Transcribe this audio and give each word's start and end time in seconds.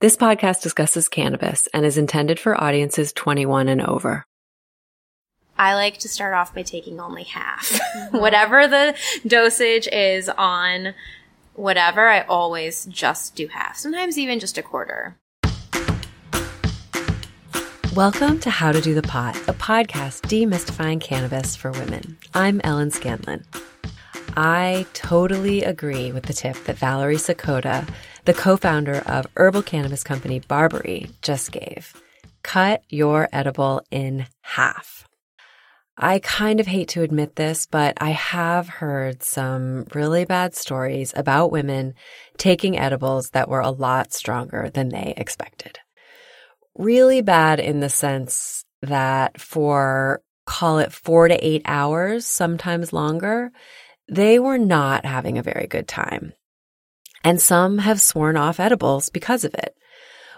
This 0.00 0.16
podcast 0.16 0.62
discusses 0.62 1.10
cannabis 1.10 1.68
and 1.74 1.84
is 1.84 1.98
intended 1.98 2.40
for 2.40 2.58
audiences 2.58 3.12
21 3.12 3.68
and 3.68 3.82
over. 3.82 4.24
I 5.58 5.74
like 5.74 5.98
to 5.98 6.08
start 6.08 6.32
off 6.32 6.54
by 6.54 6.62
taking 6.62 6.98
only 6.98 7.24
half. 7.24 7.78
Mm-hmm. 7.90 8.18
Whatever 8.18 8.66
the 8.66 8.96
dosage 9.26 9.88
is 9.88 10.30
on 10.30 10.94
whatever, 11.54 12.08
I 12.08 12.22
always 12.22 12.86
just 12.86 13.34
do 13.34 13.48
half. 13.48 13.76
Sometimes 13.76 14.16
even 14.16 14.38
just 14.38 14.56
a 14.56 14.62
quarter. 14.62 15.18
Welcome 17.94 18.38
to 18.40 18.48
How 18.48 18.72
to 18.72 18.80
Do 18.80 18.94
the 18.94 19.02
Pot, 19.02 19.36
a 19.48 19.52
podcast 19.52 20.22
demystifying 20.30 21.00
cannabis 21.00 21.56
for 21.56 21.72
women. 21.72 22.16
I'm 22.32 22.60
Ellen 22.64 22.90
Scanlon. 22.90 23.44
I 24.36 24.86
totally 24.92 25.62
agree 25.62 26.12
with 26.12 26.24
the 26.24 26.32
tip 26.32 26.56
that 26.64 26.76
Valerie 26.78 27.16
Sakota, 27.16 27.88
the 28.24 28.34
co 28.34 28.56
founder 28.56 29.02
of 29.06 29.26
herbal 29.36 29.62
cannabis 29.62 30.04
company 30.04 30.40
Barbari, 30.40 31.10
just 31.22 31.52
gave. 31.52 31.94
Cut 32.42 32.82
your 32.88 33.28
edible 33.32 33.82
in 33.90 34.26
half. 34.42 35.06
I 35.96 36.18
kind 36.20 36.60
of 36.60 36.66
hate 36.66 36.88
to 36.90 37.02
admit 37.02 37.36
this, 37.36 37.66
but 37.66 37.98
I 38.00 38.10
have 38.10 38.68
heard 38.68 39.22
some 39.22 39.86
really 39.94 40.24
bad 40.24 40.54
stories 40.54 41.12
about 41.14 41.52
women 41.52 41.94
taking 42.38 42.78
edibles 42.78 43.30
that 43.30 43.48
were 43.48 43.60
a 43.60 43.70
lot 43.70 44.12
stronger 44.12 44.70
than 44.70 44.88
they 44.88 45.12
expected 45.16 45.78
really 46.80 47.20
bad 47.20 47.60
in 47.60 47.80
the 47.80 47.88
sense 47.88 48.64
that 48.82 49.40
for 49.40 50.22
call 50.46 50.78
it 50.78 50.92
four 50.92 51.28
to 51.28 51.46
eight 51.46 51.62
hours, 51.64 52.26
sometimes 52.26 52.92
longer, 52.92 53.52
they 54.10 54.38
were 54.38 54.58
not 54.58 55.06
having 55.06 55.38
a 55.38 55.42
very 55.42 55.66
good 55.68 55.86
time. 55.86 56.32
And 57.22 57.40
some 57.40 57.78
have 57.78 58.00
sworn 58.00 58.36
off 58.36 58.58
edibles 58.58 59.08
because 59.08 59.44
of 59.44 59.54
it, 59.54 59.74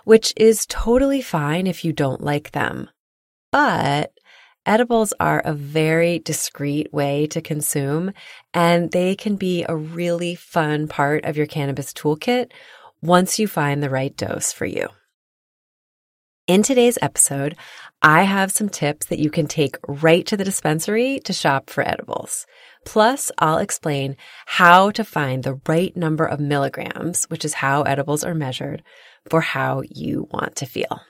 which 0.05 0.35
is 0.37 0.67
totally 0.67 1.23
fine 1.23 1.67
if 1.67 1.85
you 1.85 1.93
don't 1.93 2.23
like 2.23 2.53
them. 2.53 2.91
But 3.51 4.13
edibles 4.67 5.15
are 5.19 5.41
a 5.45 5.55
very 5.55 6.19
discreet 6.19 6.93
way 6.93 7.27
to 7.29 7.41
consume, 7.41 8.13
and 8.53 8.91
they 8.91 9.15
can 9.15 9.37
be 9.37 9.65
a 9.69 9.77
really 9.77 10.35
fun 10.35 10.87
part 10.87 11.25
of 11.25 11.37
your 11.37 11.47
cannabis 11.47 11.93
toolkit 11.93 12.53
once 13.01 13.39
you 13.39 13.49
find 13.49 13.83
the 13.83 13.91
right 13.91 14.17
dose 14.17 14.53
for 14.53 14.67
you. 14.67 14.89
In 16.53 16.63
today's 16.63 16.99
episode, 17.01 17.57
I 18.03 18.25
have 18.25 18.53
some 18.53 18.69
tips 18.69 19.07
that 19.07 19.19
you 19.19 19.31
can 19.31 19.47
take 19.47 19.79
right 19.89 20.27
to 20.27 20.37
the 20.37 20.45
dispensary 20.45 21.19
to 21.21 21.33
shop 21.33 21.71
for 21.71 21.81
edibles. 21.81 22.45
Plus, 22.85 23.33
I'll 23.39 23.57
explain 23.57 24.19
how 24.45 24.91
to 24.91 25.03
find 25.03 25.45
the 25.45 25.59
right 25.67 25.97
number 25.97 26.27
of 26.27 26.41
milligrams, 26.41 27.25
which 27.31 27.47
is 27.47 27.55
how 27.55 27.85
edibles 27.85 28.23
are 28.23 28.35
measured, 28.35 28.83
for 29.31 29.41
how 29.41 29.81
you 29.89 30.29
want 30.31 30.57
to 30.57 30.67
feel. 30.67 31.01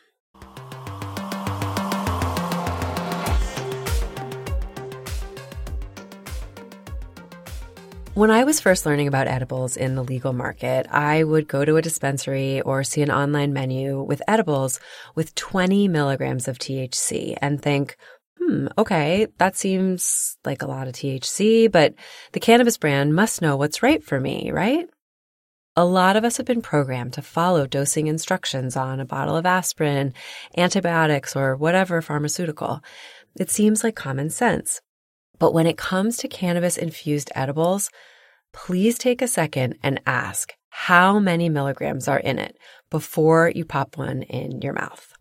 When 8.14 8.30
I 8.30 8.44
was 8.44 8.60
first 8.60 8.84
learning 8.84 9.08
about 9.08 9.26
edibles 9.26 9.74
in 9.74 9.94
the 9.94 10.04
legal 10.04 10.34
market, 10.34 10.86
I 10.90 11.24
would 11.24 11.48
go 11.48 11.64
to 11.64 11.78
a 11.78 11.82
dispensary 11.82 12.60
or 12.60 12.84
see 12.84 13.00
an 13.00 13.10
online 13.10 13.54
menu 13.54 14.02
with 14.02 14.20
edibles 14.28 14.80
with 15.14 15.34
20 15.34 15.88
milligrams 15.88 16.46
of 16.46 16.58
THC 16.58 17.38
and 17.40 17.62
think, 17.62 17.96
hmm, 18.38 18.66
okay, 18.76 19.28
that 19.38 19.56
seems 19.56 20.36
like 20.44 20.60
a 20.60 20.66
lot 20.66 20.88
of 20.88 20.92
THC, 20.92 21.72
but 21.72 21.94
the 22.32 22.40
cannabis 22.40 22.76
brand 22.76 23.14
must 23.14 23.40
know 23.40 23.56
what's 23.56 23.82
right 23.82 24.04
for 24.04 24.20
me, 24.20 24.50
right? 24.52 24.86
A 25.74 25.86
lot 25.86 26.16
of 26.16 26.22
us 26.22 26.36
have 26.36 26.44
been 26.44 26.60
programmed 26.60 27.14
to 27.14 27.22
follow 27.22 27.66
dosing 27.66 28.08
instructions 28.08 28.76
on 28.76 29.00
a 29.00 29.06
bottle 29.06 29.38
of 29.38 29.46
aspirin, 29.46 30.12
antibiotics, 30.54 31.34
or 31.34 31.56
whatever 31.56 32.02
pharmaceutical. 32.02 32.84
It 33.40 33.48
seems 33.48 33.82
like 33.82 33.96
common 33.96 34.28
sense. 34.28 34.82
But 35.42 35.54
when 35.54 35.66
it 35.66 35.76
comes 35.76 36.18
to 36.18 36.28
cannabis 36.28 36.76
infused 36.76 37.32
edibles, 37.34 37.90
please 38.52 38.96
take 38.96 39.20
a 39.20 39.26
second 39.26 39.76
and 39.82 40.00
ask 40.06 40.52
how 40.70 41.18
many 41.18 41.48
milligrams 41.48 42.06
are 42.06 42.20
in 42.20 42.38
it 42.38 42.56
before 42.90 43.50
you 43.52 43.64
pop 43.64 43.98
one 43.98 44.22
in 44.22 44.62
your 44.62 44.72
mouth. 44.72 45.12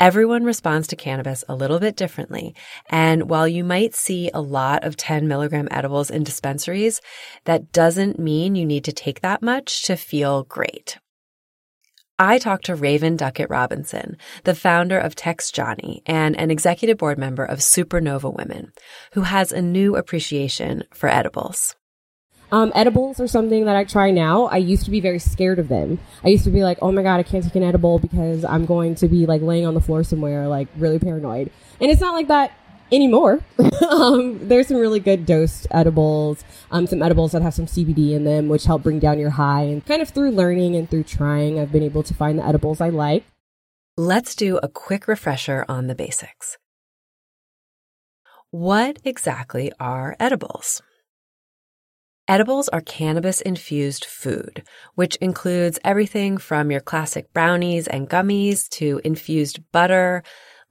Everyone 0.00 0.44
responds 0.44 0.88
to 0.88 0.96
cannabis 0.96 1.44
a 1.46 1.54
little 1.54 1.78
bit 1.78 1.94
differently. 1.94 2.54
And 2.88 3.28
while 3.28 3.46
you 3.46 3.64
might 3.64 3.94
see 3.94 4.30
a 4.32 4.40
lot 4.40 4.82
of 4.82 4.96
10 4.96 5.28
milligram 5.28 5.68
edibles 5.70 6.10
in 6.10 6.24
dispensaries, 6.24 7.02
that 7.44 7.70
doesn't 7.70 8.18
mean 8.18 8.54
you 8.54 8.64
need 8.64 8.84
to 8.84 8.92
take 8.92 9.20
that 9.20 9.42
much 9.42 9.82
to 9.82 9.96
feel 9.96 10.44
great. 10.44 10.96
I 12.18 12.38
talked 12.38 12.66
to 12.66 12.76
Raven 12.76 13.16
Duckett 13.16 13.50
Robinson, 13.50 14.16
the 14.44 14.54
founder 14.54 14.96
of 14.96 15.16
Text 15.16 15.52
Johnny 15.52 16.00
and 16.06 16.38
an 16.38 16.48
executive 16.48 16.96
board 16.96 17.18
member 17.18 17.44
of 17.44 17.58
Supernova 17.58 18.32
Women, 18.32 18.72
who 19.14 19.22
has 19.22 19.50
a 19.50 19.60
new 19.60 19.96
appreciation 19.96 20.84
for 20.94 21.08
edibles. 21.08 21.74
Um, 22.52 22.70
edibles 22.72 23.18
are 23.18 23.26
something 23.26 23.64
that 23.64 23.74
I 23.74 23.82
try 23.82 24.12
now. 24.12 24.44
I 24.44 24.58
used 24.58 24.84
to 24.84 24.92
be 24.92 25.00
very 25.00 25.18
scared 25.18 25.58
of 25.58 25.66
them. 25.66 25.98
I 26.22 26.28
used 26.28 26.44
to 26.44 26.50
be 26.50 26.62
like, 26.62 26.78
oh 26.80 26.92
my 26.92 27.02
God, 27.02 27.16
I 27.16 27.24
can't 27.24 27.42
take 27.42 27.56
an 27.56 27.64
edible 27.64 27.98
because 27.98 28.44
I'm 28.44 28.64
going 28.64 28.94
to 28.96 29.08
be 29.08 29.26
like 29.26 29.42
laying 29.42 29.66
on 29.66 29.74
the 29.74 29.80
floor 29.80 30.04
somewhere, 30.04 30.46
like 30.46 30.68
really 30.76 31.00
paranoid. 31.00 31.50
And 31.80 31.90
it's 31.90 32.00
not 32.00 32.14
like 32.14 32.28
that 32.28 32.52
anymore. 32.94 33.40
um, 33.90 34.38
there's 34.48 34.68
some 34.68 34.76
really 34.76 35.00
good 35.00 35.26
dosed 35.26 35.66
edibles, 35.70 36.44
um, 36.70 36.86
some 36.86 37.02
edibles 37.02 37.32
that 37.32 37.42
have 37.42 37.54
some 37.54 37.66
CBD 37.66 38.12
in 38.12 38.24
them, 38.24 38.48
which 38.48 38.64
help 38.64 38.82
bring 38.82 38.98
down 38.98 39.18
your 39.18 39.30
high. 39.30 39.62
And 39.62 39.84
kind 39.84 40.02
of 40.02 40.10
through 40.10 40.30
learning 40.30 40.76
and 40.76 40.88
through 40.88 41.04
trying, 41.04 41.58
I've 41.58 41.72
been 41.72 41.82
able 41.82 42.02
to 42.04 42.14
find 42.14 42.38
the 42.38 42.46
edibles 42.46 42.80
I 42.80 42.90
like. 42.90 43.24
Let's 43.96 44.34
do 44.34 44.58
a 44.58 44.68
quick 44.68 45.06
refresher 45.06 45.64
on 45.68 45.86
the 45.86 45.94
basics. 45.94 46.58
What 48.50 48.98
exactly 49.04 49.72
are 49.80 50.16
edibles? 50.20 50.82
Edibles 52.26 52.70
are 52.70 52.80
cannabis 52.80 53.42
infused 53.42 54.06
food, 54.06 54.62
which 54.94 55.16
includes 55.16 55.78
everything 55.84 56.38
from 56.38 56.70
your 56.70 56.80
classic 56.80 57.32
brownies 57.34 57.86
and 57.86 58.08
gummies 58.08 58.66
to 58.70 58.98
infused 59.04 59.60
butter, 59.72 60.22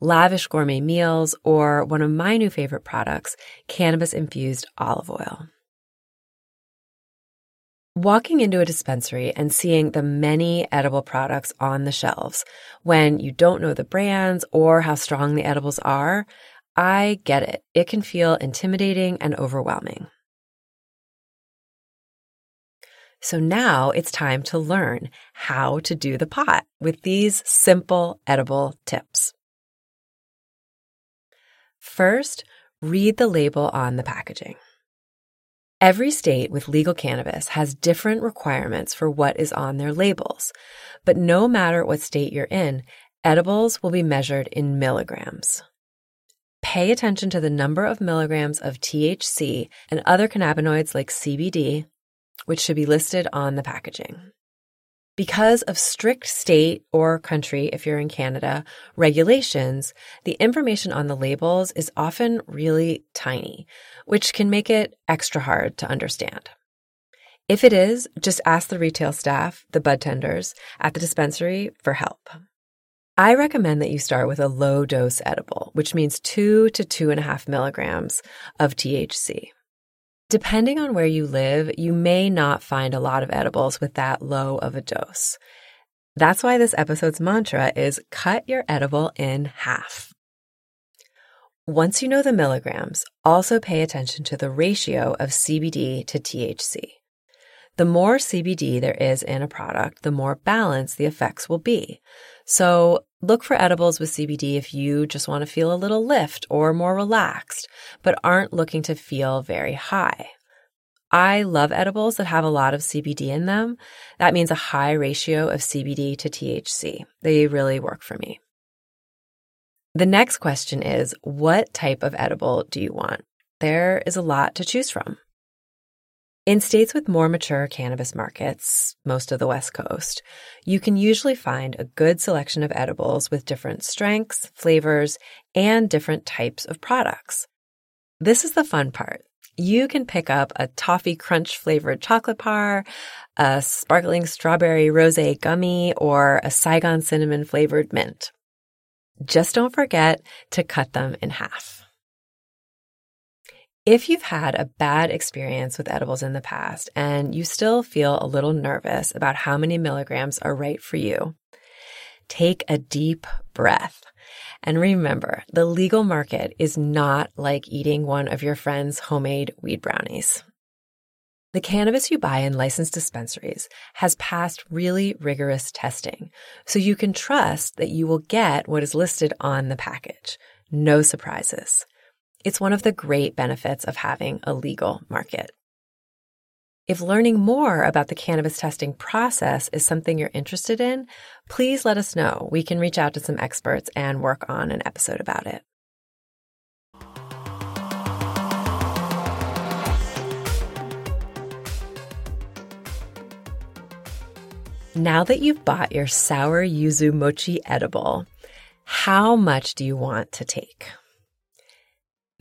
lavish 0.04 0.48
gourmet 0.48 0.82
meals, 0.82 1.34
or 1.44 1.86
one 1.86 2.02
of 2.02 2.12
my 2.12 2.38
new 2.38 2.50
favorite 2.50 2.84
products, 2.84 3.36
cannabis 3.68 4.14
infused 4.14 4.68
olive 4.78 5.10
oil. 5.10 5.48
Walking 7.96 8.42
into 8.42 8.60
a 8.60 8.66
dispensary 8.66 9.32
and 9.36 9.54
seeing 9.54 9.92
the 9.92 10.02
many 10.02 10.68
edible 10.72 11.04
products 11.04 11.54
on 11.60 11.84
the 11.84 11.92
shelves 11.92 12.44
when 12.82 13.20
you 13.20 13.32
don't 13.32 13.62
know 13.62 13.74
the 13.74 13.84
brands 13.84 14.44
or 14.52 14.82
how 14.82 14.96
strong 14.96 15.36
the 15.36 15.44
edibles 15.44 15.78
are, 15.80 16.26
I 16.76 17.20
get 17.24 17.44
it. 17.44 17.64
It 17.76 17.88
can 17.88 18.02
feel 18.02 18.34
intimidating 18.34 19.20
and 19.22 19.36
overwhelming. 19.36 20.08
So 23.22 23.40
now 23.40 23.92
it's 23.92 24.12
time 24.12 24.42
to 24.44 24.58
learn 24.58 25.10
how 25.32 25.80
to 25.82 25.96
do 25.96 26.18
the 26.18 26.28
pot 26.28 26.66
with 26.82 27.04
these 27.04 27.42
simple 27.46 28.20
edible 28.28 28.76
tips. 28.86 29.34
First, 31.84 32.46
read 32.82 33.18
the 33.18 33.28
label 33.28 33.70
on 33.74 33.98
the 33.98 34.04
packaging. 34.04 34.56
Every 35.82 36.12
state 36.12 36.50
with 36.50 36.70
legal 36.70 36.94
cannabis 36.94 37.50
has 37.50 37.76
different 37.76 38.22
requirements 38.22 38.94
for 38.94 39.10
what 39.10 39.38
is 39.38 39.52
on 39.52 39.76
their 39.78 39.92
labels, 39.92 40.54
but 41.04 41.18
no 41.18 41.46
matter 41.46 41.86
what 41.86 42.00
state 42.00 42.32
you're 42.32 42.46
in, 42.46 42.84
edibles 43.26 43.84
will 43.84 43.92
be 43.92 44.02
measured 44.02 44.48
in 44.48 44.80
milligrams. 44.80 45.62
Pay 46.62 46.90
attention 46.90 47.30
to 47.32 47.42
the 47.42 47.50
number 47.50 47.86
of 47.86 48.00
milligrams 48.00 48.60
of 48.60 48.80
THC 48.80 49.68
and 49.92 50.02
other 50.06 50.30
cannabinoids 50.30 50.96
like 50.96 51.10
CBD, 51.10 51.86
which 52.46 52.62
should 52.62 52.78
be 52.78 52.86
listed 52.86 53.28
on 53.34 53.56
the 53.56 53.62
packaging. 53.62 54.32
Because 55.16 55.62
of 55.64 55.78
strict 55.78 56.26
state 56.26 56.86
or 56.92 57.20
country, 57.20 57.68
if 57.68 57.86
you're 57.86 58.00
in 58.00 58.10
Canada, 58.10 58.64
regulations, 58.96 59.94
the 60.24 60.34
information 60.34 60.92
on 60.92 61.06
the 61.06 61.16
labels 61.16 61.72
is 61.74 61.92
often 61.96 62.42
really 62.48 63.04
tiny, 63.14 63.68
which 64.08 64.34
can 64.34 64.50
make 64.50 64.72
it 64.72 64.98
extra 65.08 65.42
hard 65.42 65.78
to 65.78 65.90
understand. 65.90 66.50
If 67.48 67.64
it 67.64 67.74
is, 67.74 68.08
just 68.20 68.42
ask 68.44 68.70
the 68.70 68.80
retail 68.80 69.14
staff, 69.14 69.66
the 69.72 69.80
bud 69.80 70.02
tenders 70.02 70.56
at 70.80 70.96
the 70.96 71.00
dispensary 71.00 71.70
for 71.84 71.94
help. 71.94 72.28
I 73.16 73.36
recommend 73.36 73.84
that 73.84 73.92
you 73.92 74.00
start 74.00 74.28
with 74.28 74.40
a 74.40 74.48
low 74.48 74.84
dose 74.84 75.22
edible, 75.24 75.70
which 75.74 75.94
means 75.94 76.20
two 76.20 76.70
to 76.72 76.84
two 76.84 77.12
and 77.12 77.20
a 77.20 77.24
half 77.24 77.48
milligrams 77.48 78.24
of 78.60 78.76
THC. 78.76 79.50
Depending 80.34 80.80
on 80.80 80.96
where 80.96 81.06
you 81.06 81.28
live, 81.28 81.70
you 81.78 81.94
may 81.94 82.28
not 82.28 82.64
find 82.64 82.96
a 82.96 83.00
lot 83.00 83.22
of 83.22 83.30
edibles 83.32 83.80
with 83.80 83.94
that 83.94 84.20
low 84.20 84.58
of 84.58 84.74
a 84.74 84.82
dose. 84.82 85.38
That's 86.16 86.42
why 86.42 86.58
this 86.58 86.74
episode's 86.76 87.20
mantra 87.20 87.72
is 87.76 88.02
cut 88.10 88.50
your 88.50 88.64
edible 88.68 89.12
in 89.16 89.46
half. 89.46 90.12
Once 91.68 92.02
you 92.02 92.08
know 92.08 92.24
the 92.24 92.34
milligrams, 92.34 93.06
also 93.24 93.60
pay 93.60 93.84
attention 93.84 94.24
to 94.24 94.36
the 94.36 94.50
ratio 94.50 95.16
of 95.20 95.30
CBD 95.30 96.04
to 96.08 96.18
THC. 96.18 97.03
The 97.76 97.86
more 97.86 98.18
CBD 98.18 98.80
there 98.80 98.94
is 98.94 99.24
in 99.24 99.42
a 99.42 99.48
product, 99.48 100.04
the 100.04 100.12
more 100.12 100.36
balanced 100.36 100.98
the 100.98 101.06
effects 101.06 101.50
will 101.50 101.58
be. 101.58 102.02
So 102.46 103.06
look 103.22 103.44
for 103.44 103.60
edibles 103.60 104.00
with 104.00 104.12
CBD 104.12 104.56
if 104.56 104.74
you 104.74 105.08
just 105.08 105.28
want 105.28 105.42
to 105.42 105.52
feel 105.52 105.74
a 105.74 105.76
little 105.76 106.06
lift 106.06 106.46
or 106.52 106.74
more 106.74 106.96
relaxed, 106.96 107.68
but 108.04 108.20
aren't 108.24 108.54
looking 108.54 108.84
to 108.84 108.96
feel 108.96 109.42
very 109.42 109.74
high. 109.74 110.30
I 111.12 111.44
love 111.44 111.72
edibles 111.72 112.18
that 112.18 112.26
have 112.26 112.44
a 112.44 112.50
lot 112.50 112.74
of 112.74 112.82
CBD 112.82 113.28
in 113.28 113.46
them. 113.46 113.78
That 114.20 114.34
means 114.34 114.52
a 114.52 114.56
high 114.56 114.94
ratio 114.94 115.48
of 115.48 115.62
CBD 115.62 116.18
to 116.18 116.30
THC. 116.30 117.06
They 117.22 117.48
really 117.48 117.80
work 117.80 118.04
for 118.04 118.18
me. 118.18 118.40
The 119.96 120.08
next 120.08 120.40
question 120.40 120.82
is 120.82 121.14
what 121.22 121.74
type 121.74 122.02
of 122.02 122.16
edible 122.18 122.66
do 122.70 122.82
you 122.82 122.92
want? 122.94 123.22
There 123.60 124.02
is 124.08 124.16
a 124.16 124.24
lot 124.24 124.56
to 124.56 124.66
choose 124.66 124.90
from. 124.90 125.18
In 126.46 126.60
states 126.60 126.94
with 126.94 127.08
more 127.08 127.30
mature 127.30 127.68
cannabis 127.68 128.14
markets, 128.14 128.98
most 129.06 129.32
of 129.32 129.40
the 129.40 129.48
West 129.48 129.74
Coast, 129.74 130.22
you 130.66 130.78
can 130.78 130.98
usually 130.98 131.36
find 131.36 131.74
a 131.80 131.86
good 131.86 132.20
selection 132.20 132.64
of 132.64 132.72
edibles 132.76 133.32
with 133.32 133.46
different 133.46 133.82
strengths, 133.82 134.52
flavors, 134.54 135.18
and 135.56 135.90
different 135.90 136.26
types 136.26 136.66
of 136.66 136.82
products. 136.82 137.48
This 138.20 138.44
is 138.44 138.52
the 138.52 138.66
fun 138.66 138.92
part. 138.92 139.24
You 139.56 139.88
can 139.88 140.06
pick 140.06 140.30
up 140.30 140.52
a 140.58 140.68
toffee 140.68 141.16
crunch 141.16 141.58
flavored 141.58 142.02
chocolate 142.02 142.40
bar, 142.40 142.84
a 143.38 143.62
sparkling 143.62 144.26
strawberry 144.26 144.90
rose 144.90 145.20
gummy, 145.40 145.94
or 145.96 146.42
a 146.44 146.52
Saigon 146.52 147.02
cinnamon 147.02 147.46
flavored 147.46 147.94
mint. 147.94 148.34
Just 149.24 149.56
don't 149.56 149.74
forget 149.74 150.22
to 150.52 150.64
cut 150.66 150.92
them 150.92 151.16
in 151.22 151.30
half. 151.30 151.83
If 153.86 154.08
you've 154.08 154.22
had 154.24 154.56
a 154.56 154.70
bad 154.78 155.12
experience 155.12 155.78
with 155.78 155.92
edibles 155.92 156.24
in 156.24 156.32
the 156.32 156.40
past 156.40 156.90
and 156.96 157.36
you 157.36 157.44
still 157.44 157.84
feel 157.84 158.18
a 158.22 158.28
little 158.28 158.54
nervous 158.54 159.12
about 159.14 159.36
how 159.36 159.58
many 159.58 159.78
milligrams 159.78 160.40
are 160.40 160.56
right 160.56 160.82
for 160.82 160.96
you, 160.96 161.36
take 162.30 162.64
a 162.70 162.78
deep 162.78 163.28
breath. 163.54 164.02
And 164.64 164.80
remember, 164.80 165.44
the 165.52 165.66
legal 165.66 166.06
market 166.06 166.54
is 166.58 166.78
not 166.78 167.32
like 167.36 167.68
eating 167.68 168.06
one 168.06 168.30
of 168.30 168.42
your 168.42 168.56
friend's 168.56 169.00
homemade 169.00 169.54
weed 169.62 169.82
brownies. 169.82 170.46
The 171.52 171.60
cannabis 171.60 172.10
you 172.10 172.18
buy 172.18 172.40
in 172.40 172.54
licensed 172.54 172.94
dispensaries 172.94 173.68
has 173.96 174.16
passed 174.16 174.64
really 174.70 175.14
rigorous 175.20 175.74
testing, 175.74 176.30
so 176.66 176.80
you 176.80 176.96
can 176.96 177.12
trust 177.12 177.76
that 177.76 177.90
you 177.90 178.08
will 178.08 178.20
get 178.20 178.70
what 178.70 178.82
is 178.82 178.96
listed 178.96 179.34
on 179.42 179.68
the 179.68 179.76
package. 179.76 180.38
No 180.72 181.02
surprises. 181.02 181.86
It's 182.44 182.60
one 182.60 182.74
of 182.74 182.82
the 182.82 182.92
great 182.92 183.38
benefits 183.38 183.86
of 183.86 183.96
having 183.96 184.42
a 184.44 184.54
legal 184.54 185.02
market. 185.08 185.52
If 186.90 187.00
learning 187.00 187.40
more 187.40 187.84
about 187.84 188.10
the 188.10 188.16
cannabis 188.16 188.58
testing 188.58 188.94
process 188.94 189.70
is 189.72 189.86
something 189.86 190.18
you're 190.18 190.30
interested 190.34 190.82
in, 190.82 191.08
please 191.48 191.86
let 191.86 191.98
us 191.98 192.18
know. 192.18 192.50
We 192.52 192.62
can 192.62 192.80
reach 192.80 192.98
out 192.98 193.14
to 193.14 193.22
some 193.22 193.40
experts 193.40 193.90
and 193.96 194.22
work 194.22 194.44
on 194.50 194.72
an 194.72 194.86
episode 194.86 195.22
about 195.22 195.48
it. 195.48 195.64
Now 204.94 205.24
that 205.24 205.40
you've 205.40 205.64
bought 205.64 205.94
your 205.94 206.08
sour 206.08 206.62
yuzu 206.62 207.14
mochi 207.14 207.66
edible, 207.66 208.26
how 208.84 209.38
much 209.38 209.76
do 209.76 209.86
you 209.86 209.96
want 209.96 210.34
to 210.34 210.44
take? 210.44 210.88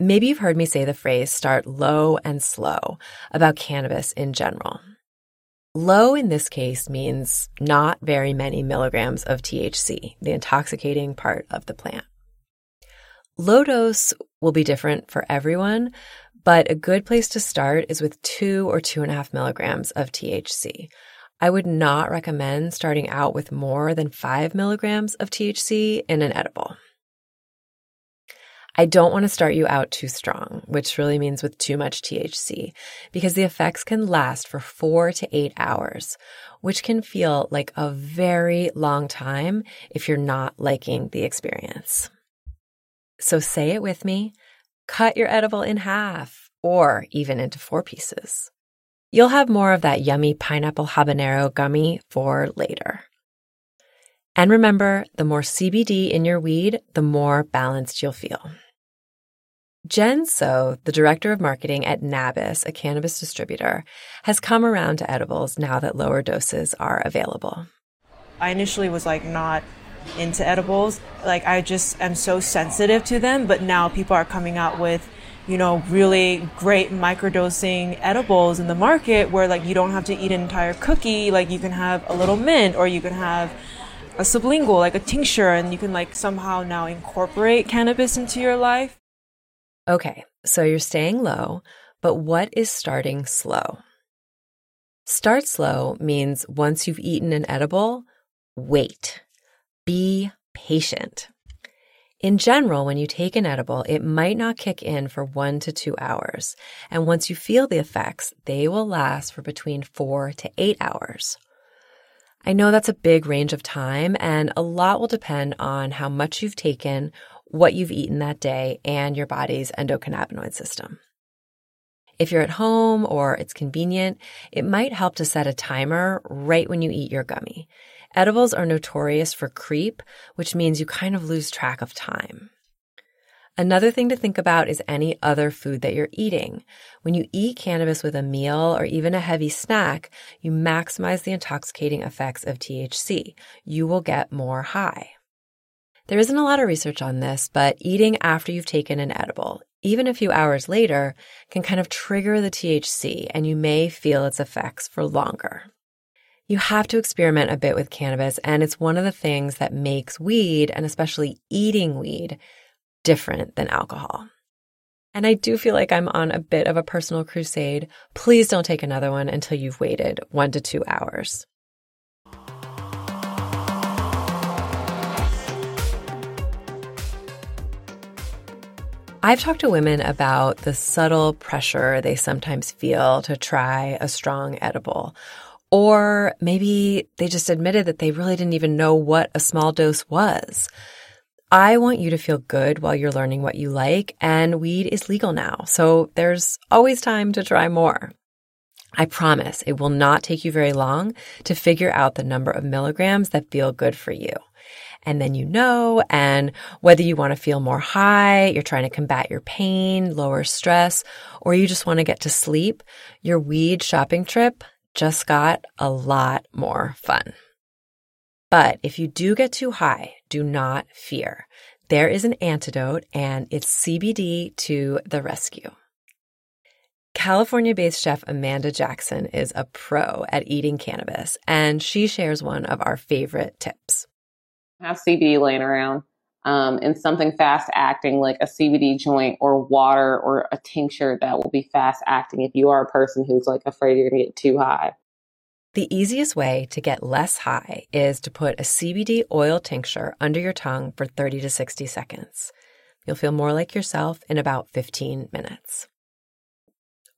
Maybe 0.05 0.27
you've 0.27 0.39
heard 0.39 0.57
me 0.57 0.65
say 0.65 0.83
the 0.83 0.93
phrase 0.93 1.31
start 1.31 1.65
low 1.65 2.17
and 2.25 2.43
slow 2.43 2.97
about 3.31 3.55
cannabis 3.55 4.11
in 4.11 4.33
general. 4.33 4.81
Low 5.73 6.13
in 6.13 6.27
this 6.27 6.49
case 6.49 6.89
means 6.89 7.47
not 7.61 7.99
very 8.01 8.33
many 8.33 8.63
milligrams 8.63 9.23
of 9.23 9.41
THC, 9.41 10.17
the 10.21 10.31
intoxicating 10.31 11.15
part 11.15 11.45
of 11.49 11.67
the 11.67 11.73
plant. 11.73 12.03
Low 13.37 13.63
dose 13.63 14.13
will 14.41 14.51
be 14.51 14.65
different 14.65 15.09
for 15.09 15.25
everyone, 15.29 15.91
but 16.43 16.69
a 16.69 16.75
good 16.75 17.05
place 17.05 17.29
to 17.29 17.39
start 17.39 17.85
is 17.87 18.01
with 18.01 18.21
two 18.23 18.69
or 18.69 18.81
two 18.81 19.03
and 19.03 19.11
a 19.11 19.15
half 19.15 19.33
milligrams 19.33 19.91
of 19.91 20.11
THC. 20.11 20.89
I 21.39 21.49
would 21.49 21.65
not 21.65 22.11
recommend 22.11 22.73
starting 22.73 23.07
out 23.07 23.33
with 23.33 23.53
more 23.53 23.95
than 23.95 24.09
five 24.09 24.53
milligrams 24.53 25.15
of 25.15 25.29
THC 25.29 26.01
in 26.09 26.21
an 26.21 26.33
edible. 26.33 26.75
I 28.75 28.85
don't 28.87 29.11
want 29.11 29.23
to 29.23 29.29
start 29.29 29.53
you 29.53 29.67
out 29.67 29.91
too 29.91 30.07
strong, 30.07 30.63
which 30.65 30.97
really 30.97 31.19
means 31.19 31.43
with 31.43 31.57
too 31.59 31.77
much 31.77 32.01
THC, 32.01 32.73
because 33.11 33.35
the 33.35 33.43
effects 33.43 33.83
can 33.83 34.07
last 34.07 34.47
for 34.47 34.59
four 34.59 35.11
to 35.11 35.27
eight 35.31 35.53
hours, 35.57 36.17
which 36.61 36.81
can 36.81 37.03
feel 37.03 37.47
like 37.51 37.71
a 37.75 37.91
very 37.91 38.71
long 38.73 39.07
time 39.07 39.63
if 39.91 40.07
you're 40.07 40.17
not 40.17 40.55
liking 40.57 41.09
the 41.09 41.21
experience. 41.21 42.09
So 43.19 43.39
say 43.39 43.71
it 43.71 43.81
with 43.81 44.03
me 44.03 44.33
cut 44.87 45.17
your 45.17 45.29
edible 45.29 45.61
in 45.61 45.77
half 45.77 46.49
or 46.61 47.05
even 47.11 47.39
into 47.39 47.59
four 47.59 47.83
pieces. 47.83 48.51
You'll 49.11 49.29
have 49.29 49.47
more 49.47 49.73
of 49.73 49.81
that 49.81 50.01
yummy 50.01 50.33
pineapple 50.33 50.87
habanero 50.87 51.53
gummy 51.53 52.01
for 52.09 52.49
later. 52.55 53.01
And 54.35 54.49
remember, 54.49 55.05
the 55.15 55.23
more 55.23 55.41
CBD 55.41 56.09
in 56.09 56.25
your 56.25 56.39
weed, 56.39 56.79
the 56.95 57.03
more 57.03 57.43
balanced 57.43 58.01
you'll 58.01 58.11
feel. 58.11 58.51
Jen 59.85 60.25
So, 60.25 60.77
the 60.85 60.93
director 60.93 61.33
of 61.33 61.41
marketing 61.41 61.85
at 61.85 62.01
Nabis, 62.01 62.65
a 62.65 62.71
cannabis 62.71 63.19
distributor, 63.19 63.83
has 64.23 64.39
come 64.39 64.63
around 64.63 64.97
to 64.99 65.11
edibles 65.11 65.59
now 65.59 65.77
that 65.81 65.97
lower 65.97 66.21
doses 66.21 66.73
are 66.75 67.01
available. 67.03 67.67
I 68.39 68.51
initially 68.51 68.87
was 68.87 69.05
like 69.05 69.25
not 69.25 69.61
into 70.17 70.47
edibles. 70.47 71.01
Like 71.25 71.45
I 71.45 71.59
just 71.59 71.99
am 71.99 72.15
so 72.15 72.39
sensitive 72.39 73.03
to 73.05 73.19
them, 73.19 73.45
but 73.45 73.61
now 73.61 73.89
people 73.89 74.15
are 74.15 74.23
coming 74.23 74.57
out 74.57 74.79
with, 74.79 75.05
you 75.47 75.57
know, 75.57 75.83
really 75.89 76.47
great 76.57 76.89
microdosing 76.91 77.99
edibles 78.01 78.61
in 78.61 78.67
the 78.67 78.75
market 78.75 79.31
where 79.31 79.49
like 79.49 79.65
you 79.65 79.73
don't 79.73 79.91
have 79.91 80.05
to 80.05 80.15
eat 80.15 80.31
an 80.31 80.41
entire 80.41 80.73
cookie, 80.75 81.29
like 81.29 81.49
you 81.49 81.59
can 81.59 81.73
have 81.73 82.09
a 82.09 82.13
little 82.13 82.37
mint 82.37 82.77
or 82.77 82.87
you 82.87 83.01
can 83.01 83.13
have 83.13 83.51
a 84.17 84.21
sublingual, 84.21 84.79
like 84.79 84.95
a 84.95 84.99
tincture 84.99 85.49
and 85.49 85.73
you 85.73 85.77
can 85.77 85.91
like 85.91 86.15
somehow 86.15 86.63
now 86.63 86.85
incorporate 86.85 87.67
cannabis 87.67 88.15
into 88.15 88.39
your 88.39 88.55
life. 88.55 88.97
Okay, 89.85 90.23
so 90.45 90.63
you're 90.63 90.79
staying 90.79 91.21
low, 91.21 91.61
but 92.01 92.15
what 92.15 92.49
is 92.53 92.69
starting 92.69 93.25
slow? 93.25 93.79
Start 95.05 95.45
slow 95.45 95.97
means 95.99 96.45
once 96.47 96.87
you've 96.87 96.99
eaten 96.99 97.33
an 97.33 97.49
edible, 97.49 98.03
wait. 98.55 99.21
Be 99.85 100.31
patient. 100.53 101.27
In 102.21 102.37
general, 102.37 102.85
when 102.85 102.95
you 102.95 103.05
take 103.07 103.35
an 103.35 103.45
edible, 103.45 103.83
it 103.89 104.01
might 104.01 104.37
not 104.37 104.55
kick 104.55 104.81
in 104.81 105.09
for 105.09 105.25
one 105.25 105.59
to 105.59 105.73
two 105.73 105.95
hours. 105.99 106.55
And 106.89 107.05
once 107.05 107.29
you 107.29 107.35
feel 107.35 107.67
the 107.67 107.79
effects, 107.79 108.33
they 108.45 108.69
will 108.69 108.87
last 108.87 109.33
for 109.33 109.41
between 109.41 109.83
four 109.83 110.31
to 110.31 110.49
eight 110.57 110.77
hours. 110.79 111.35
I 112.45 112.53
know 112.53 112.71
that's 112.71 112.89
a 112.89 112.93
big 112.93 113.25
range 113.25 113.51
of 113.51 113.63
time, 113.63 114.15
and 114.21 114.53
a 114.55 114.61
lot 114.61 115.01
will 115.01 115.07
depend 115.07 115.55
on 115.59 115.91
how 115.91 116.07
much 116.07 116.41
you've 116.41 116.55
taken, 116.55 117.11
what 117.53 117.75
you've 117.75 117.91
eaten 117.91 118.17
that 118.17 118.39
day, 118.39 118.79
and 118.83 119.15
your 119.15 119.27
body's 119.27 119.71
endocannabinoid 119.77 120.53
system. 120.53 120.97
If 122.17 122.31
you're 122.31 122.41
at 122.41 122.49
home 122.49 123.05
or 123.07 123.35
it's 123.35 123.53
convenient, 123.53 124.17
it 124.51 124.65
might 124.65 124.91
help 124.91 125.15
to 125.15 125.25
set 125.25 125.45
a 125.45 125.53
timer 125.53 126.23
right 126.27 126.67
when 126.67 126.81
you 126.81 126.89
eat 126.89 127.11
your 127.11 127.23
gummy. 127.23 127.67
Edibles 128.15 128.55
are 128.55 128.65
notorious 128.65 129.35
for 129.35 129.49
creep, 129.49 130.01
which 130.33 130.55
means 130.55 130.79
you 130.79 130.87
kind 130.87 131.15
of 131.15 131.25
lose 131.25 131.51
track 131.51 131.83
of 131.83 131.93
time. 131.93 132.49
Another 133.55 133.91
thing 133.91 134.09
to 134.09 134.15
think 134.15 134.39
about 134.39 134.67
is 134.67 134.81
any 134.87 135.19
other 135.21 135.51
food 135.51 135.81
that 135.81 135.93
you're 135.93 136.09
eating. 136.11 136.63
When 137.03 137.13
you 137.13 137.27
eat 137.31 137.57
cannabis 137.57 138.01
with 138.01 138.15
a 138.15 138.23
meal 138.23 138.75
or 138.75 138.83
even 138.83 139.13
a 139.13 139.19
heavy 139.19 139.49
snack, 139.49 140.09
you 140.41 140.51
maximize 140.51 141.21
the 141.21 141.33
intoxicating 141.33 142.01
effects 142.01 142.43
of 142.45 142.57
THC. 142.57 143.35
You 143.63 143.85
will 143.85 144.01
get 144.01 144.31
more 144.31 144.63
high. 144.63 145.11
There 146.07 146.19
isn't 146.19 146.35
a 146.35 146.43
lot 146.43 146.59
of 146.59 146.67
research 146.67 147.01
on 147.01 147.21
this, 147.21 147.49
but 147.51 147.77
eating 147.79 148.17
after 148.21 148.51
you've 148.51 148.65
taken 148.65 148.99
an 148.99 149.15
edible, 149.17 149.61
even 149.81 150.05
a 150.05 150.13
few 150.13 150.31
hours 150.31 150.67
later, 150.67 151.15
can 151.49 151.61
kind 151.61 151.79
of 151.79 151.87
trigger 151.87 152.41
the 152.41 152.51
THC 152.51 153.27
and 153.31 153.47
you 153.47 153.55
may 153.55 153.87
feel 153.87 154.25
its 154.25 154.39
effects 154.39 154.87
for 154.87 155.05
longer. 155.05 155.63
You 156.47 156.57
have 156.57 156.87
to 156.87 156.97
experiment 156.97 157.51
a 157.51 157.57
bit 157.57 157.73
with 157.73 157.89
cannabis, 157.89 158.37
and 158.39 158.61
it's 158.61 158.79
one 158.79 158.97
of 158.97 159.05
the 159.05 159.13
things 159.13 159.55
that 159.55 159.73
makes 159.73 160.19
weed, 160.19 160.71
and 160.71 160.85
especially 160.85 161.39
eating 161.49 161.97
weed, 161.97 162.37
different 163.03 163.55
than 163.55 163.69
alcohol. 163.69 164.27
And 165.13 165.25
I 165.25 165.35
do 165.35 165.57
feel 165.57 165.73
like 165.73 165.93
I'm 165.93 166.09
on 166.09 166.31
a 166.31 166.39
bit 166.39 166.67
of 166.67 166.75
a 166.75 166.83
personal 166.83 167.23
crusade. 167.23 167.87
Please 168.13 168.49
don't 168.49 168.65
take 168.65 168.83
another 168.83 169.09
one 169.09 169.29
until 169.29 169.57
you've 169.57 169.79
waited 169.79 170.19
one 170.31 170.51
to 170.51 170.59
two 170.59 170.83
hours. 170.85 171.45
I've 179.25 179.39
talked 179.39 179.61
to 179.61 179.69
women 179.69 180.01
about 180.01 180.57
the 180.57 180.73
subtle 180.73 181.31
pressure 181.31 182.01
they 182.01 182.17
sometimes 182.17 182.73
feel 182.73 183.21
to 183.21 183.37
try 183.37 183.97
a 184.01 184.09
strong 184.09 184.59
edible. 184.61 185.15
Or 185.71 186.35
maybe 186.41 187.07
they 187.17 187.29
just 187.29 187.49
admitted 187.49 187.85
that 187.85 187.99
they 187.99 188.11
really 188.11 188.35
didn't 188.35 188.51
even 188.51 188.75
know 188.75 188.95
what 188.95 189.31
a 189.33 189.39
small 189.39 189.71
dose 189.71 190.09
was. 190.09 190.67
I 191.49 191.77
want 191.77 191.99
you 191.99 192.09
to 192.09 192.17
feel 192.17 192.39
good 192.39 192.79
while 192.79 192.95
you're 192.95 193.13
learning 193.13 193.43
what 193.43 193.55
you 193.55 193.69
like, 193.69 194.13
and 194.19 194.59
weed 194.59 194.87
is 194.87 195.07
legal 195.07 195.31
now, 195.31 195.63
so 195.67 196.11
there's 196.15 196.59
always 196.69 196.99
time 196.99 197.31
to 197.31 197.45
try 197.45 197.69
more. 197.69 198.11
I 198.97 199.05
promise 199.05 199.61
it 199.61 199.79
will 199.79 199.89
not 199.89 200.23
take 200.23 200.43
you 200.43 200.51
very 200.51 200.73
long 200.73 201.13
to 201.45 201.55
figure 201.55 201.93
out 201.93 202.15
the 202.15 202.25
number 202.25 202.51
of 202.51 202.65
milligrams 202.65 203.29
that 203.29 203.51
feel 203.51 203.71
good 203.71 203.95
for 203.95 204.11
you. 204.11 204.33
And 205.05 205.21
then 205.21 205.35
you 205.35 205.45
know, 205.45 206.03
and 206.09 206.51
whether 206.81 207.03
you 207.03 207.15
want 207.15 207.31
to 207.31 207.41
feel 207.41 207.59
more 207.59 207.79
high, 207.79 208.47
you're 208.47 208.63
trying 208.63 208.83
to 208.83 208.89
combat 208.89 209.29
your 209.29 209.41
pain, 209.41 210.15
lower 210.15 210.43
stress, 210.43 211.03
or 211.41 211.53
you 211.53 211.67
just 211.67 211.85
want 211.85 211.99
to 211.99 212.03
get 212.03 212.21
to 212.21 212.29
sleep, 212.29 212.83
your 213.21 213.39
weed 213.39 213.83
shopping 213.83 214.25
trip 214.25 214.63
just 214.95 215.25
got 215.25 215.65
a 215.77 215.89
lot 215.89 216.45
more 216.53 216.95
fun. 216.97 217.33
But 218.49 218.79
if 218.83 218.99
you 218.99 219.07
do 219.07 219.33
get 219.35 219.51
too 219.51 219.71
high, 219.71 220.15
do 220.29 220.43
not 220.43 220.85
fear. 220.93 221.47
There 221.89 222.07
is 222.07 222.23
an 222.23 222.33
antidote 222.33 223.05
and 223.13 223.47
it's 223.49 223.83
CBD 223.83 224.55
to 224.57 224.99
the 225.05 225.21
rescue. 225.21 225.71
California 227.13 227.75
based 227.75 228.01
chef 228.01 228.23
Amanda 228.27 228.71
Jackson 228.71 229.27
is 229.27 229.53
a 229.55 229.65
pro 229.65 230.25
at 230.29 230.47
eating 230.47 230.77
cannabis, 230.77 231.37
and 231.47 231.81
she 231.81 232.07
shares 232.07 232.41
one 232.41 232.65
of 232.65 232.81
our 232.81 232.97
favorite 232.97 233.59
tips. 233.59 234.07
Have 234.83 234.99
CBD 235.07 235.39
laying 235.39 235.61
around 235.61 236.03
um, 236.45 236.79
and 236.81 236.97
something 236.97 237.31
fast 237.31 237.69
acting 237.73 238.19
like 238.19 238.37
a 238.41 238.45
CBD 238.45 238.99
joint 238.99 239.37
or 239.39 239.63
water 239.63 240.19
or 240.19 240.47
a 240.51 240.59
tincture 240.63 241.17
that 241.21 241.37
will 241.37 241.49
be 241.49 241.69
fast 241.71 242.03
acting 242.05 242.41
if 242.41 242.51
you 242.53 242.69
are 242.69 242.81
a 242.81 242.89
person 242.89 243.23
who's 243.25 243.47
like 243.47 243.61
afraid 243.65 243.97
you're 243.97 244.09
going 244.09 244.21
to 244.21 244.25
get 244.25 244.35
too 244.35 244.57
high. 244.57 244.93
The 245.73 245.87
easiest 245.95 246.35
way 246.35 246.67
to 246.69 246.81
get 246.81 247.01
less 247.01 247.37
high 247.39 247.87
is 247.91 248.19
to 248.21 248.31
put 248.31 248.59
a 248.59 248.63
CBD 248.63 249.23
oil 249.31 249.59
tincture 249.59 250.15
under 250.21 250.39
your 250.39 250.53
tongue 250.53 250.91
for 250.95 251.05
30 251.05 251.41
to 251.41 251.49
60 251.49 251.85
seconds. 251.87 252.51
You'll 253.07 253.15
feel 253.15 253.31
more 253.31 253.53
like 253.53 253.73
yourself 253.73 254.19
in 254.29 254.37
about 254.37 254.69
15 254.69 255.29
minutes. 255.31 255.87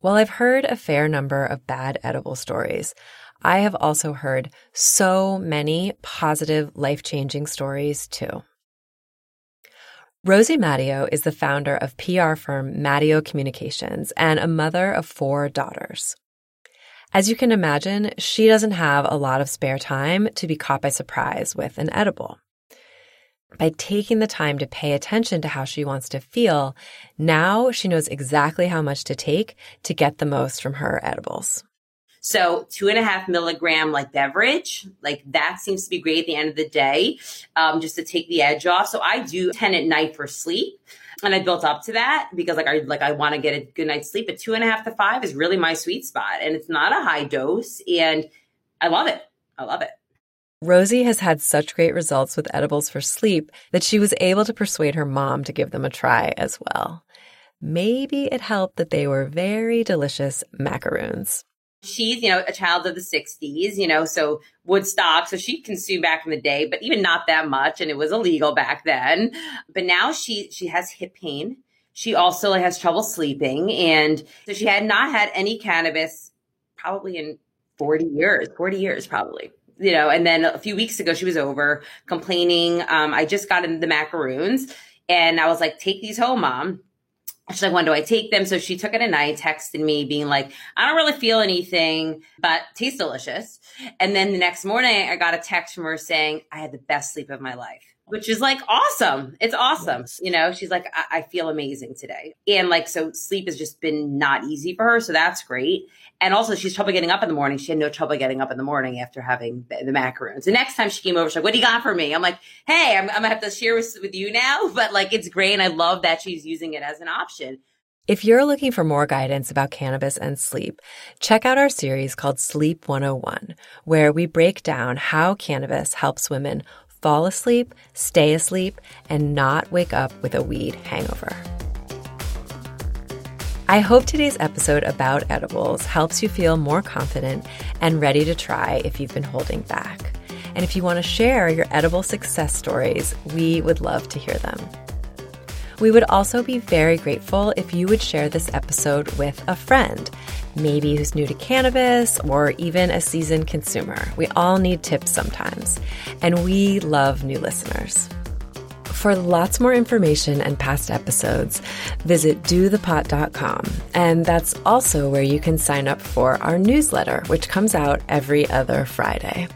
While 0.06 0.18
I've 0.18 0.30
heard 0.30 0.66
a 0.66 0.76
fair 0.76 1.08
number 1.08 1.44
of 1.44 1.66
bad 1.66 1.98
edible 2.04 2.36
stories, 2.36 2.94
I 3.42 3.62
have 3.62 3.74
also 3.74 4.14
heard 4.14 4.52
so 4.72 5.40
many 5.40 5.94
positive, 6.04 6.70
life 6.76 7.02
changing 7.02 7.48
stories 7.48 8.08
too. 8.08 8.44
Rosie 10.24 10.58
Mattio 10.58 11.10
is 11.12 11.24
the 11.24 11.32
founder 11.32 11.76
of 11.76 11.98
PR 11.98 12.36
firm 12.36 12.84
Mattio 12.84 13.26
Communications 13.26 14.12
and 14.12 14.40
a 14.40 14.48
mother 14.48 14.92
of 14.92 15.08
four 15.08 15.50
daughters. 15.50 16.16
As 17.12 17.28
you 17.28 17.36
can 17.36 17.52
imagine, 17.52 18.12
she 18.20 18.46
doesn't 18.46 18.74
have 18.74 19.08
a 19.10 19.18
lot 19.18 19.42
of 19.42 19.50
spare 19.50 19.80
time 19.80 20.30
to 20.36 20.46
be 20.46 20.56
caught 20.56 20.84
by 20.84 20.90
surprise 20.90 21.56
with 21.56 21.80
an 21.80 21.92
edible. 21.92 22.38
By 23.58 23.72
taking 23.78 24.20
the 24.20 24.28
time 24.28 24.58
to 24.60 24.68
pay 24.68 24.94
attention 24.94 25.42
to 25.42 25.48
how 25.48 25.64
she 25.64 25.86
wants 25.86 26.10
to 26.10 26.20
feel, 26.20 26.76
now 27.18 27.72
she 27.72 27.88
knows 27.88 28.08
exactly 28.08 28.68
how 28.68 28.82
much 28.82 29.04
to 29.06 29.16
take 29.16 29.56
to 29.84 29.94
get 29.94 30.18
the 30.18 30.26
most 30.26 30.62
from 30.62 30.74
her 30.74 31.00
edibles. 31.04 31.64
So 32.22 32.68
two 32.72 32.90
and 32.90 32.98
a 32.98 33.04
half 33.04 33.28
milligram 33.28 33.92
like 33.92 34.12
beverage, 34.12 34.88
like 35.04 35.24
that 35.28 35.60
seems 35.60 35.84
to 35.84 35.90
be 35.92 36.00
great 36.00 36.20
at 36.22 36.26
the 36.26 36.36
end 36.36 36.50
of 36.50 36.56
the 36.56 36.68
day, 36.68 37.20
um, 37.56 37.82
just 37.82 37.96
to 37.98 38.04
take 38.04 38.28
the 38.28 38.42
edge 38.42 38.66
off. 38.66 38.88
So 38.88 39.00
I 39.00 39.20
do 39.20 39.52
10 39.52 39.76
at 39.76 39.84
night 39.86 40.16
for 40.16 40.26
sleep 40.26 40.80
and 41.24 41.34
I 41.34 41.40
built 41.40 41.64
up 41.64 41.84
to 41.84 41.94
that 41.94 42.30
because 42.36 42.58
like 42.58 42.68
I 42.68 42.80
like 42.80 43.02
I 43.02 43.12
want 43.14 43.36
to 43.36 43.42
get 43.42 43.54
a 43.56 43.72
good 43.72 43.88
night's 43.88 44.12
sleep. 44.12 44.28
But 44.28 44.40
two 44.40 44.54
and 44.54 44.64
a 44.64 44.68
half 44.68 44.84
to 44.86 44.92
five 44.92 45.24
is 45.24 45.34
really 45.34 45.58
my 45.58 45.74
sweet 45.74 46.06
spot, 46.06 46.42
and 46.42 46.56
it's 46.56 46.70
not 46.70 46.92
a 46.92 47.04
high 47.04 47.24
dose, 47.24 47.82
and 47.88 48.30
I 48.82 48.88
love 48.88 49.08
it. 49.08 49.22
I 49.58 49.64
love 49.64 49.82
it. 49.82 49.90
Rosie 50.66 51.04
has 51.04 51.20
had 51.20 51.42
such 51.42 51.76
great 51.76 51.94
results 51.94 52.36
with 52.36 52.54
edibles 52.54 52.90
for 52.90 53.00
sleep 53.00 53.52
that 53.72 53.84
she 53.84 54.00
was 54.00 54.14
able 54.20 54.46
to 54.46 54.54
persuade 54.54 54.96
her 54.96 55.06
mom 55.06 55.44
to 55.44 55.54
give 55.54 55.72
them 55.72 55.86
a 55.86 55.90
try 55.90 56.34
as 56.38 56.58
well. 56.60 57.04
Maybe 57.62 58.26
it 58.26 58.42
helped 58.42 58.78
that 58.78 58.90
they 58.90 59.08
were 59.08 59.26
very 59.26 59.84
delicious 59.84 60.44
macaroons 60.52 61.44
she's, 61.86 62.22
you 62.22 62.30
know, 62.30 62.44
a 62.48 62.52
child 62.52 62.86
of 62.88 62.96
the 62.96 63.02
60s, 63.02 63.78
you 63.78 63.88
know, 63.88 64.06
so 64.06 64.42
Woodstock. 64.66 65.28
So 65.28 65.38
she 65.38 65.62
consumed 65.62 66.02
back 66.02 66.26
in 66.26 66.32
the 66.32 66.42
day, 66.42 66.66
but 66.66 66.82
even 66.82 67.02
not 67.02 67.28
that 67.28 67.48
much. 67.48 67.80
And 67.80 67.90
it 67.90 67.98
was 67.98 68.12
illegal 68.12 68.54
back 68.54 68.84
then. 68.86 69.32
But 69.74 69.86
now 69.86 70.12
she, 70.12 70.50
she 70.52 70.68
has 70.68 70.90
hip 70.90 71.16
pain. 71.16 71.58
She 71.94 72.16
also 72.16 72.54
has 72.54 72.80
trouble 72.80 73.04
sleeping. 73.04 73.72
And 73.72 74.24
so 74.46 74.54
she 74.54 74.66
had 74.66 74.84
not 74.84 75.12
had 75.12 75.30
any 75.34 75.58
cannabis 75.58 76.32
probably 76.76 77.18
in 77.18 77.38
40 77.78 78.06
years, 78.06 78.48
40 78.58 78.78
years 78.78 79.08
probably 79.08 79.52
you 79.80 79.92
know, 79.92 80.10
and 80.10 80.26
then 80.26 80.46
a 80.46 80.58
few 80.58 80.76
weeks 80.76 81.00
ago 81.00 81.14
she 81.14 81.26
was 81.26 81.38
over 81.38 81.84
complaining. 82.06 82.82
Um, 82.88 83.14
I 83.14 83.26
just 83.26 83.50
got 83.50 83.66
in 83.66 83.80
the 83.80 83.88
macaroons 83.88 84.74
and 85.10 85.40
I 85.40 85.48
was 85.48 85.60
like, 85.60 85.80
take 85.80 86.02
these 86.02 86.18
home, 86.18 86.42
mom. 86.42 86.82
She's 87.52 87.62
like, 87.62 87.74
when 87.74 87.86
do 87.86 87.94
I 87.94 88.02
take 88.02 88.32
them? 88.32 88.46
So 88.46 88.58
she 88.58 88.76
took 88.76 88.96
it 88.96 89.02
at 89.02 89.10
night, 89.10 89.38
texted 89.38 89.80
me 89.80 90.04
being 90.04 90.28
like, 90.28 90.52
I 90.76 90.88
don't 90.88 90.96
really 90.96 91.14
feel 91.14 91.40
anything, 91.40 92.24
but 92.40 92.62
tastes 92.74 92.98
delicious. 92.98 93.60
And 94.00 94.16
then 94.16 94.32
the 94.32 94.40
next 94.40 94.66
morning 94.66 95.10
I 95.10 95.16
got 95.16 95.36
a 95.36 95.38
text 95.38 95.76
from 95.76 95.84
her 95.84 95.98
saying, 95.98 96.42
I 96.52 96.58
had 96.58 96.72
the 96.72 96.80
best 96.80 97.14
sleep 97.14 97.30
of 97.30 97.42
my 97.42 97.54
life, 97.54 97.95
which 98.08 98.30
is 98.30 98.40
like 98.40 98.60
awesome. 98.68 99.36
It's 99.42 99.54
awesome. 99.54 100.02
Yes. 100.02 100.20
You 100.22 100.32
know, 100.32 100.52
she's 100.52 100.70
like, 100.70 100.88
I-, 100.94 101.18
I 101.18 101.22
feel 101.24 101.50
amazing 101.50 101.96
today. 101.96 102.36
And 102.48 102.70
like, 102.70 102.88
so 102.88 103.12
sleep 103.12 103.48
has 103.48 103.58
just 103.58 103.82
been 103.82 104.18
not 104.18 104.44
easy 104.46 104.76
for 104.76 104.84
her. 104.84 105.00
So 105.00 105.14
that's 105.14 105.44
great. 105.44 105.88
And 106.22 106.34
also, 106.34 106.56
she's 106.56 106.74
trouble 106.74 106.94
getting 106.94 107.12
up 107.12 107.24
in 107.24 107.30
the 107.30 107.36
morning. 107.36 107.58
She 107.58 107.72
had 107.72 107.78
no 107.78 107.90
trouble 107.90 108.16
getting 108.16 108.40
up 108.40 108.50
in 108.50 108.58
the 108.58 108.64
morning 108.64 109.00
after 109.02 109.22
having 109.22 109.66
the, 109.70 109.92
macaroons. 109.92 110.46
The 110.46 110.52
next 110.52 110.76
time 110.76 110.90
she 110.90 111.02
came 111.02 111.18
over, 111.18 111.30
she's 111.30 111.36
like, 111.36 111.44
"What 111.44 111.52
do 111.52 111.60
you 111.60 111.66
got 111.66 111.84
for 111.84 111.94
me?" 111.94 112.16
I'm 112.16 112.22
like, 112.22 112.40
"Hey, 112.66 112.96
I'm, 112.98 113.10
I'm 113.10 113.18
gonna 113.18 113.30
have 113.30 113.42
to 113.42 113.52
share 113.52 113.76
with, 113.76 113.98
with 114.02 114.16
you 114.16 114.32
now." 114.32 114.70
But 114.74 114.94
like, 114.94 115.12
it's 115.12 115.28
great, 115.28 115.54
and 115.54 115.62
I 115.62 115.68
love 115.68 116.04
that 116.04 116.22
she's 116.22 116.46
using 116.46 116.74
it 116.74 116.84
as 116.84 117.02
an 117.02 117.10
option. 117.10 117.60
If 118.08 118.24
you're 118.24 118.46
looking 118.46 118.72
for 118.72 118.84
more 118.84 119.08
guidance 119.08 119.50
about 119.50 119.72
cannabis 119.72 120.16
and 120.16 120.38
sleep, 120.38 120.80
check 121.20 121.44
out 121.44 121.58
our 121.58 121.70
series 121.70 122.14
called 122.14 122.40
Sleep 122.40 122.88
101, 122.88 123.56
where 123.84 124.14
we 124.14 124.28
break 124.28 124.62
down 124.62 124.98
how 124.98 125.34
cannabis 125.34 125.96
helps 125.96 126.30
women 126.30 126.62
fall 127.06 127.28
asleep, 127.28 127.76
stay 127.94 128.34
asleep, 128.34 128.82
and 129.12 129.36
not 129.36 129.72
wake 129.72 129.94
up 129.94 130.12
with 130.24 130.34
a 130.34 130.42
weed 130.42 130.74
hangover. 130.74 131.32
I 133.68 133.80
hope 133.80 134.06
today's 134.06 134.38
episode 134.40 134.84
about 134.84 135.30
edibles 135.30 135.86
helps 135.86 136.24
you 136.24 136.30
feel 136.30 136.58
more 136.58 136.82
confident 136.82 137.46
and 137.80 138.02
ready 138.02 138.26
to 138.26 138.34
try 138.34 138.82
if 138.84 139.00
you've 139.00 139.14
been 139.14 139.22
holding 139.22 139.62
back. 139.62 140.14
And 140.56 140.64
if 140.64 140.76
you 140.76 140.82
want 140.82 140.98
to 140.98 141.04
share 141.04 141.48
your 141.48 141.68
edible 141.70 142.02
success 142.02 142.58
stories, 142.58 143.14
we 143.36 143.62
would 143.62 143.82
love 143.82 144.10
to 144.10 144.18
hear 144.18 144.40
them. 144.40 144.58
We 145.80 145.92
would 145.92 146.04
also 146.06 146.42
be 146.42 146.60
very 146.60 146.98
grateful 146.98 147.54
if 147.58 147.74
you 147.74 147.88
would 147.88 148.02
share 148.02 148.30
this 148.30 148.54
episode 148.54 149.12
with 149.18 149.44
a 149.48 149.56
friend, 149.56 150.10
maybe 150.56 150.96
who's 150.96 151.16
new 151.16 151.28
to 151.28 151.34
cannabis 151.34 152.20
or 152.22 152.52
even 152.52 152.92
a 152.92 153.02
seasoned 153.02 153.48
consumer. 153.48 153.98
We 154.16 154.28
all 154.36 154.58
need 154.58 154.84
tips 154.84 155.12
sometimes, 155.12 155.80
and 156.22 156.44
we 156.44 156.80
love 156.80 157.24
new 157.24 157.40
listeners. 157.40 158.10
For 158.86 159.16
lots 159.16 159.60
more 159.60 159.74
information 159.74 160.42
and 160.42 160.58
past 160.58 160.90
episodes, 160.90 161.62
visit 162.06 162.42
dothepot.com. 162.44 163.62
And 163.94 164.26
that's 164.26 164.56
also 164.66 165.10
where 165.10 165.22
you 165.22 165.40
can 165.40 165.58
sign 165.58 165.88
up 165.88 166.02
for 166.02 166.42
our 166.42 166.58
newsletter, 166.58 167.22
which 167.28 167.50
comes 167.50 167.76
out 167.76 168.02
every 168.10 168.50
other 168.50 168.86
Friday. 168.86 169.48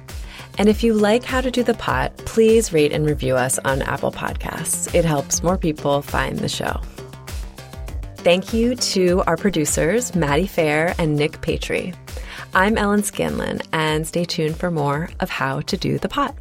And 0.60 0.68
if 0.68 0.84
you 0.84 0.94
like 0.94 1.24
How 1.24 1.40
to 1.40 1.50
Do 1.50 1.64
the 1.64 1.74
Pot, 1.74 2.16
please 2.18 2.74
rate 2.74 2.92
and 2.92 3.06
review 3.06 3.38
us 3.38 3.58
on 3.60 3.82
Apple 3.82 4.12
Podcasts. 4.12 4.94
It 4.94 5.06
helps 5.06 5.42
more 5.42 5.58
people 5.58 6.02
find 6.02 6.38
the 6.38 6.50
show. 6.50 6.82
Thank 8.18 8.54
you 8.54 8.76
to 8.76 9.24
our 9.26 9.38
producers, 9.38 10.14
Maddie 10.16 10.48
Fair 10.48 10.94
and 11.00 11.16
Nick 11.16 11.40
Patry. 11.40 11.96
I'm 12.54 12.78
Ellen 12.78 13.04
Scanlon, 13.04 13.62
and 13.72 14.06
stay 14.06 14.26
tuned 14.26 14.58
for 14.58 14.70
more 14.70 15.10
of 15.22 15.30
How 15.30 15.62
to 15.62 15.78
Do 15.78 15.98
the 15.98 16.10
Pot. 16.10 16.36